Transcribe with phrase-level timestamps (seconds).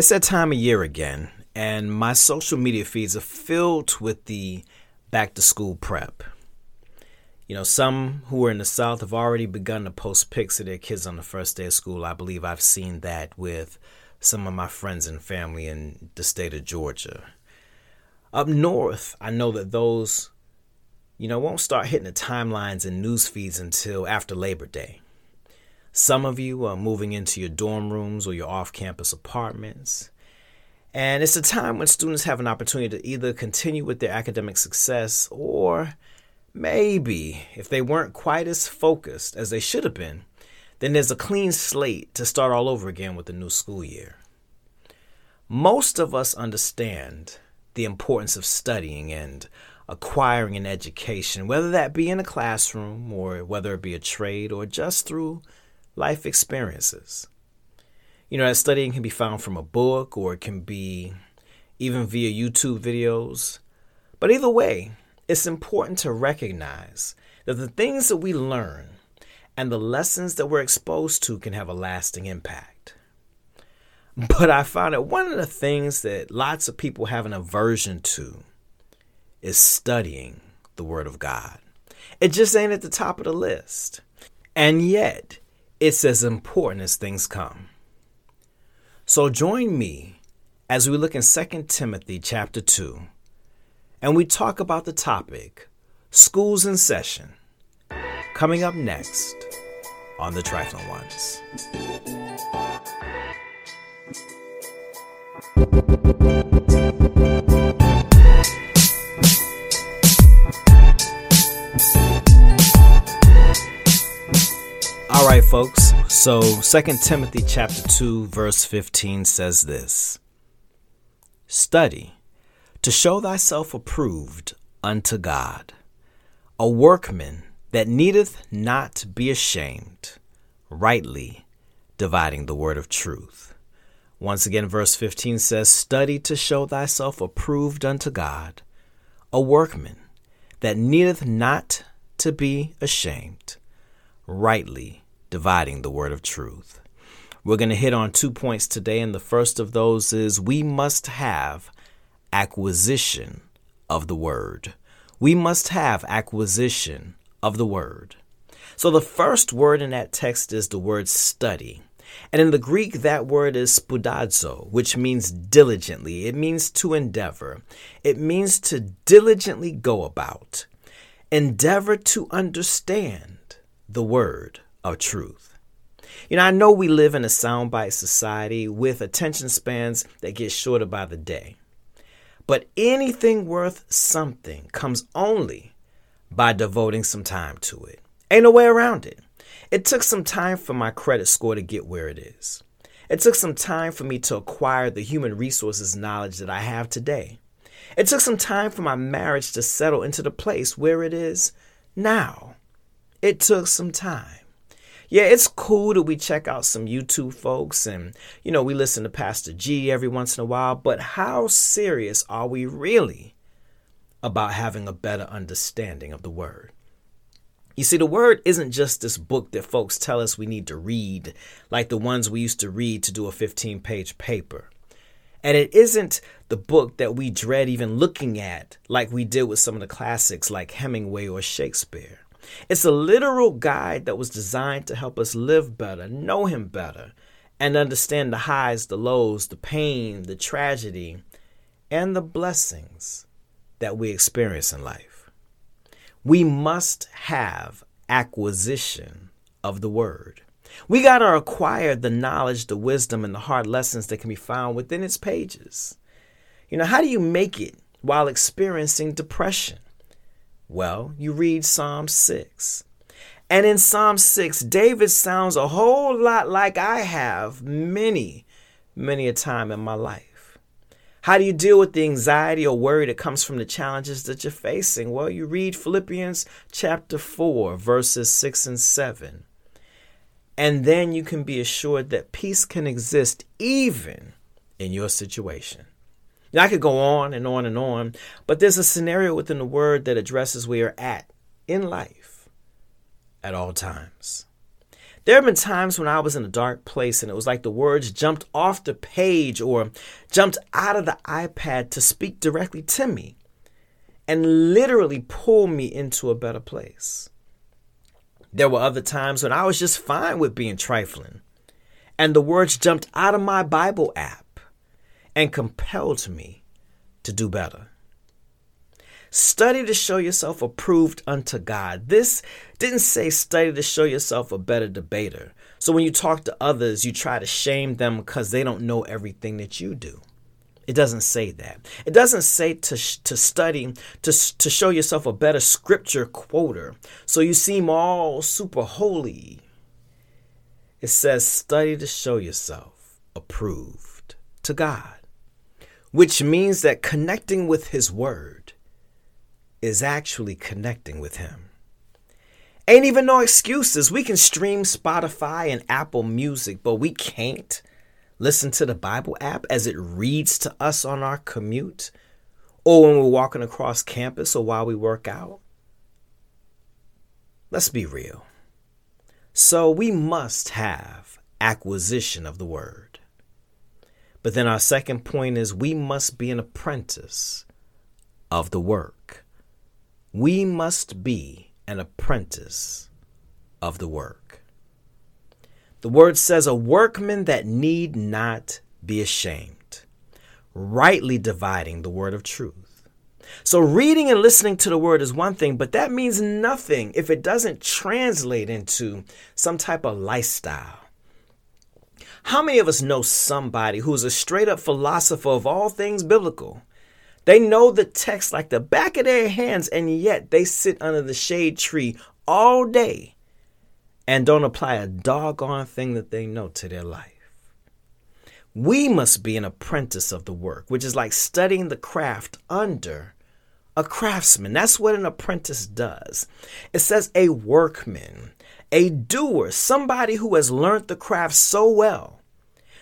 [0.00, 4.64] It's that time of year again, and my social media feeds are filled with the
[5.10, 6.22] back to school prep.
[7.46, 10.64] You know, some who are in the South have already begun to post pics of
[10.64, 12.06] their kids on the first day of school.
[12.06, 13.78] I believe I've seen that with
[14.20, 17.22] some of my friends and family in the state of Georgia.
[18.32, 20.30] Up north, I know that those,
[21.18, 25.02] you know, won't start hitting the timelines and news feeds until after Labor Day.
[25.92, 30.10] Some of you are moving into your dorm rooms or your off campus apartments.
[30.94, 34.56] And it's a time when students have an opportunity to either continue with their academic
[34.56, 35.94] success or
[36.54, 40.22] maybe, if they weren't quite as focused as they should have been,
[40.78, 44.16] then there's a clean slate to start all over again with the new school year.
[45.48, 47.38] Most of us understand
[47.74, 49.48] the importance of studying and
[49.88, 54.52] acquiring an education, whether that be in a classroom or whether it be a trade
[54.52, 55.42] or just through
[56.00, 57.28] life experiences.
[58.30, 61.12] You know, that studying can be found from a book or it can be
[61.78, 63.58] even via YouTube videos.
[64.18, 64.92] But either way,
[65.28, 68.88] it's important to recognize that the things that we learn
[69.56, 72.94] and the lessons that we're exposed to can have a lasting impact.
[74.16, 78.00] But I found that one of the things that lots of people have an aversion
[78.00, 78.42] to
[79.40, 80.40] is studying
[80.76, 81.58] the Word of God.
[82.20, 84.00] It just ain't at the top of the list.
[84.54, 85.38] And yet,
[85.80, 87.70] it's as important as things come.
[89.06, 90.20] So join me
[90.68, 93.00] as we look in 2 Timothy chapter 2
[94.02, 95.70] and we talk about the topic
[96.10, 97.30] schools in session
[98.34, 99.34] coming up next
[100.18, 101.40] on the Trifling Ones.
[115.50, 115.92] Folks.
[116.06, 120.20] So, 2 Timothy chapter 2 verse 15 says this.
[121.48, 122.14] Study
[122.82, 125.72] to show thyself approved unto God,
[126.56, 130.18] a workman that needeth not be ashamed,
[130.68, 131.44] rightly
[131.98, 133.52] dividing the word of truth.
[134.20, 138.62] Once again, verse 15 says, Study to show thyself approved unto God,
[139.32, 139.96] a workman
[140.60, 141.82] that needeth not
[142.18, 143.56] to be ashamed,
[144.28, 144.99] rightly
[145.30, 146.80] dividing the word of truth.
[147.42, 150.62] We're going to hit on two points today, and the first of those is we
[150.62, 151.70] must have
[152.32, 153.40] acquisition
[153.88, 154.74] of the word.
[155.18, 158.16] We must have acquisition of the word.
[158.76, 161.82] So the first word in that text is the word study.
[162.32, 166.26] And in the Greek, that word is spoudazo, which means diligently.
[166.26, 167.62] It means to endeavor.
[168.02, 170.66] It means to diligently go about.
[171.30, 173.56] Endeavor to understand
[173.88, 175.56] the word of truth.
[176.28, 180.52] You know, I know we live in a soundbite society with attention spans that get
[180.52, 181.56] shorter by the day.
[182.46, 185.72] But anything worth something comes only
[186.30, 188.00] by devoting some time to it.
[188.30, 189.20] Ain't no way around it.
[189.70, 192.62] It took some time for my credit score to get where it is.
[193.08, 196.88] It took some time for me to acquire the human resources knowledge that I have
[196.88, 197.40] today.
[197.96, 201.52] It took some time for my marriage to settle into the place where it is
[201.96, 202.54] now.
[203.20, 204.40] It took some time
[205.10, 209.02] yeah, it's cool that we check out some YouTube folks and, you know, we listen
[209.02, 213.34] to Pastor G every once in a while, but how serious are we really
[214.22, 216.70] about having a better understanding of the Word?
[217.76, 220.76] You see, the Word isn't just this book that folks tell us we need to
[220.76, 221.34] read,
[221.72, 224.70] like the ones we used to read to do a 15 page paper.
[225.42, 226.20] And it isn't
[226.50, 229.88] the book that we dread even looking at, like we did with some of the
[229.88, 232.20] classics like Hemingway or Shakespeare.
[232.68, 237.12] It's a literal guide that was designed to help us live better, know Him better,
[237.58, 241.22] and understand the highs, the lows, the pain, the tragedy,
[241.90, 243.26] and the blessings
[243.80, 245.30] that we experience in life.
[246.24, 249.30] We must have acquisition
[249.62, 250.42] of the Word.
[250.88, 254.34] We got to acquire the knowledge, the wisdom, and the hard lessons that can be
[254.34, 255.96] found within its pages.
[256.68, 259.78] You know, how do you make it while experiencing depression?
[260.72, 262.84] Well, you read Psalm 6.
[263.50, 268.46] And in Psalm 6, David sounds a whole lot like I have many,
[268.94, 270.58] many a time in my life.
[271.22, 274.44] How do you deal with the anxiety or worry that comes from the challenges that
[274.44, 275.10] you're facing?
[275.10, 279.42] Well, you read Philippians chapter 4, verses 6 and 7.
[280.56, 284.34] And then you can be assured that peace can exist even
[284.78, 285.86] in your situation.
[286.52, 288.14] Now, I could go on and on and on,
[288.46, 291.30] but there's a scenario within the word that addresses where you're at
[291.68, 292.48] in life
[293.42, 294.46] at all times.
[295.24, 297.62] There have been times when I was in a dark place and it was like
[297.62, 299.90] the words jumped off the page or
[300.30, 303.36] jumped out of the iPad to speak directly to me
[304.26, 307.28] and literally pull me into a better place.
[308.52, 311.42] There were other times when I was just fine with being trifling
[312.18, 314.44] and the words jumped out of my Bible app
[315.34, 316.62] and compelled me
[317.22, 317.88] to do better.
[319.30, 322.08] Study to show yourself approved unto God.
[322.08, 322.42] This
[322.78, 325.52] didn't say study to show yourself a better debater.
[325.78, 329.02] So when you talk to others, you try to shame them because they don't know
[329.02, 330.20] everything that you do.
[330.88, 331.88] It doesn't say that.
[332.04, 336.96] It doesn't say to, to study to, to show yourself a better scripture quoter.
[337.26, 339.60] So you seem all super holy.
[341.00, 344.34] It says study to show yourself approved
[344.64, 345.19] to God,
[346.10, 348.72] which means that connecting with His Word
[349.80, 351.70] is actually connecting with Him.
[352.88, 354.10] Ain't even no excuses.
[354.10, 357.82] We can stream Spotify and Apple Music, but we can't
[358.38, 362.10] listen to the Bible app as it reads to us on our commute
[362.84, 365.60] or when we're walking across campus or while we work out.
[367.70, 368.46] Let's be real.
[369.52, 373.09] So we must have acquisition of the word.
[374.42, 377.66] But then our second point is we must be an apprentice
[378.50, 379.44] of the work.
[380.32, 383.10] We must be an apprentice
[383.82, 384.62] of the work.
[386.00, 390.02] The word says, a workman that need not be ashamed,
[390.72, 393.08] rightly dividing the word of truth.
[393.64, 397.28] So, reading and listening to the word is one thing, but that means nothing if
[397.30, 401.00] it doesn't translate into some type of lifestyle.
[402.44, 406.82] How many of us know somebody who's a straight up philosopher of all things biblical?
[407.44, 411.22] They know the text like the back of their hands, and yet they sit under
[411.22, 413.34] the shade tree all day
[414.26, 417.50] and don't apply a doggone thing that they know to their life.
[418.74, 423.34] We must be an apprentice of the work, which is like studying the craft under
[423.96, 424.72] a craftsman.
[424.72, 426.46] That's what an apprentice does.
[426.92, 428.52] It says a workman,
[428.92, 432.40] a doer, somebody who has learned the craft so well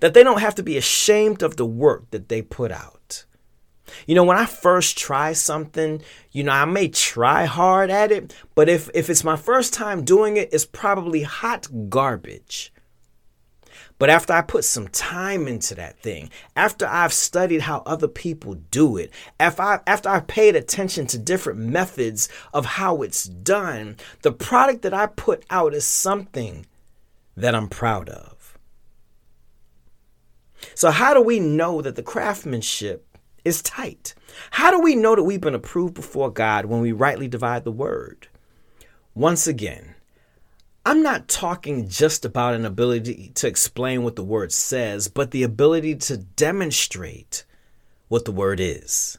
[0.00, 3.24] that they don't have to be ashamed of the work that they put out.
[4.06, 8.34] You know, when I first try something, you know, I may try hard at it,
[8.54, 12.72] but if, if it's my first time doing it, it's probably hot garbage.
[14.00, 18.54] But after I put some time into that thing, after I've studied how other people
[18.54, 23.98] do it, after I, after I've paid attention to different methods of how it's done,
[24.22, 26.64] the product that I put out is something
[27.36, 28.58] that I'm proud of.
[30.74, 33.06] So, how do we know that the craftsmanship
[33.44, 34.14] is tight.
[34.50, 37.72] How do we know that we've been approved before God when we rightly divide the
[37.72, 38.28] word?
[39.14, 39.89] Once again,
[40.84, 45.42] I'm not talking just about an ability to explain what the word says, but the
[45.42, 47.44] ability to demonstrate
[48.08, 49.18] what the word is.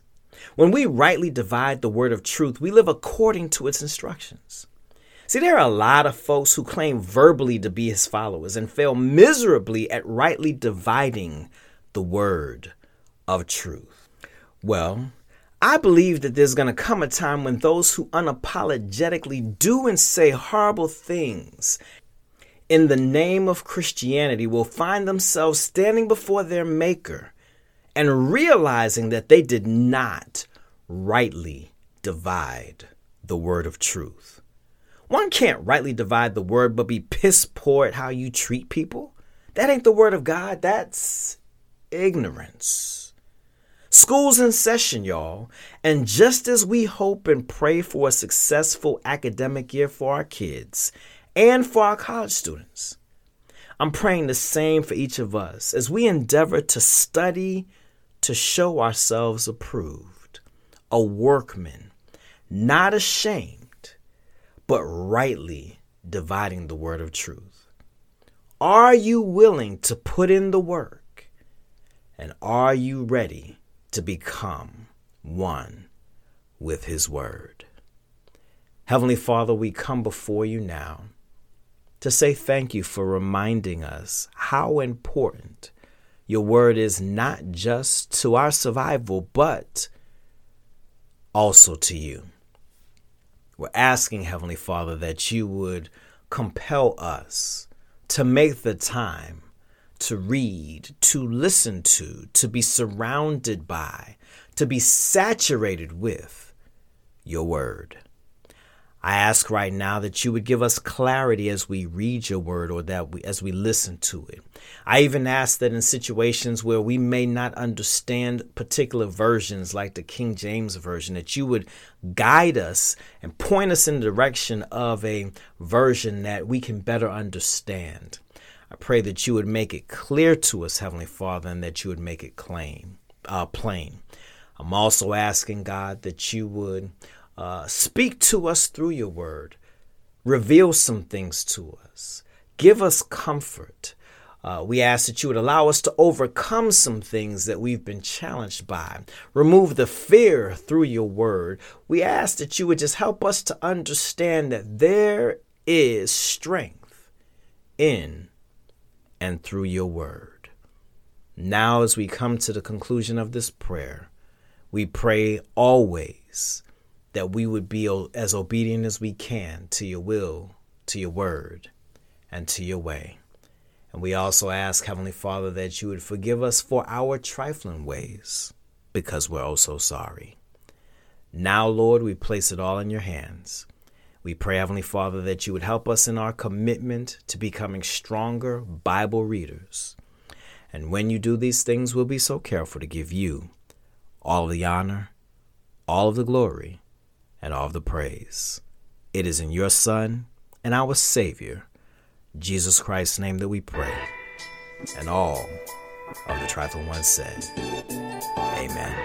[0.55, 4.65] When we rightly divide the word of truth, we live according to its instructions.
[5.27, 8.69] See, there are a lot of folks who claim verbally to be his followers and
[8.69, 11.51] fail miserably at rightly dividing
[11.93, 12.73] the word
[13.27, 14.09] of truth.
[14.63, 15.11] Well,
[15.61, 19.99] I believe that there's going to come a time when those who unapologetically do and
[19.99, 21.77] say horrible things
[22.67, 27.33] in the name of Christianity will find themselves standing before their Maker
[27.95, 30.47] and realizing that they did not
[30.87, 32.87] rightly divide
[33.23, 34.41] the word of truth.
[35.09, 39.13] One can't rightly divide the word but be piss poor at how you treat people.
[39.53, 41.37] That ain't the word of God, that's
[41.91, 43.10] ignorance.
[43.93, 45.51] School's in session, y'all.
[45.83, 50.93] And just as we hope and pray for a successful academic year for our kids
[51.35, 52.97] and for our college students,
[53.81, 57.67] I'm praying the same for each of us as we endeavor to study
[58.21, 60.39] to show ourselves approved,
[60.89, 61.91] a workman,
[62.49, 63.95] not ashamed,
[64.67, 65.79] but rightly
[66.09, 67.67] dividing the word of truth.
[68.61, 71.29] Are you willing to put in the work?
[72.17, 73.57] And are you ready
[73.91, 74.87] to become
[75.21, 75.87] one
[76.59, 77.65] with His Word.
[78.85, 81.03] Heavenly Father, we come before you now
[81.99, 85.71] to say thank you for reminding us how important
[86.25, 89.87] your Word is not just to our survival, but
[91.33, 92.23] also to you.
[93.57, 95.89] We're asking, Heavenly Father, that you would
[96.29, 97.67] compel us
[98.07, 99.43] to make the time
[100.01, 104.17] to read, to listen to, to be surrounded by,
[104.55, 106.53] to be saturated with
[107.23, 107.97] your word.
[109.03, 112.69] I ask right now that you would give us clarity as we read your word
[112.69, 114.41] or that we, as we listen to it.
[114.85, 120.03] I even ask that in situations where we may not understand particular versions like the
[120.03, 121.67] King James Version, that you would
[122.13, 127.09] guide us and point us in the direction of a version that we can better
[127.09, 128.19] understand.
[128.71, 131.89] I pray that you would make it clear to us, Heavenly Father, and that you
[131.89, 132.97] would make it plain.
[133.25, 133.99] Uh, plain.
[134.57, 136.91] I'm also asking God that you would
[137.37, 139.57] uh, speak to us through your word.
[140.23, 142.23] Reveal some things to us.
[142.55, 143.93] Give us comfort.
[144.41, 148.01] Uh, we ask that you would allow us to overcome some things that we've been
[148.01, 149.01] challenged by.
[149.33, 151.59] Remove the fear through your word.
[151.89, 157.11] We ask that you would just help us to understand that there is strength
[157.77, 158.29] in
[159.21, 160.49] and through your word.
[161.37, 164.09] Now, as we come to the conclusion of this prayer,
[164.71, 166.63] we pray always
[167.13, 170.55] that we would be as obedient as we can to your will,
[170.87, 171.69] to your word,
[172.31, 173.19] and to your way.
[173.93, 178.53] And we also ask, Heavenly Father, that you would forgive us for our trifling ways,
[178.93, 180.37] because we're oh so sorry.
[181.31, 183.65] Now, Lord, we place it all in your hands.
[184.23, 188.61] We pray, Heavenly Father, that you would help us in our commitment to becoming stronger
[188.61, 189.95] Bible readers.
[190.71, 193.49] And when you do these things, we'll be so careful to give you
[194.21, 195.09] all of the honor,
[195.87, 196.81] all of the glory,
[197.41, 198.61] and all of the praise.
[199.11, 200.27] It is in your Son
[200.63, 201.65] and our Savior,
[202.37, 203.93] Jesus Christ's name, that we pray.
[204.97, 205.49] And all
[206.27, 207.43] of the trifling ones said,
[208.37, 208.95] Amen.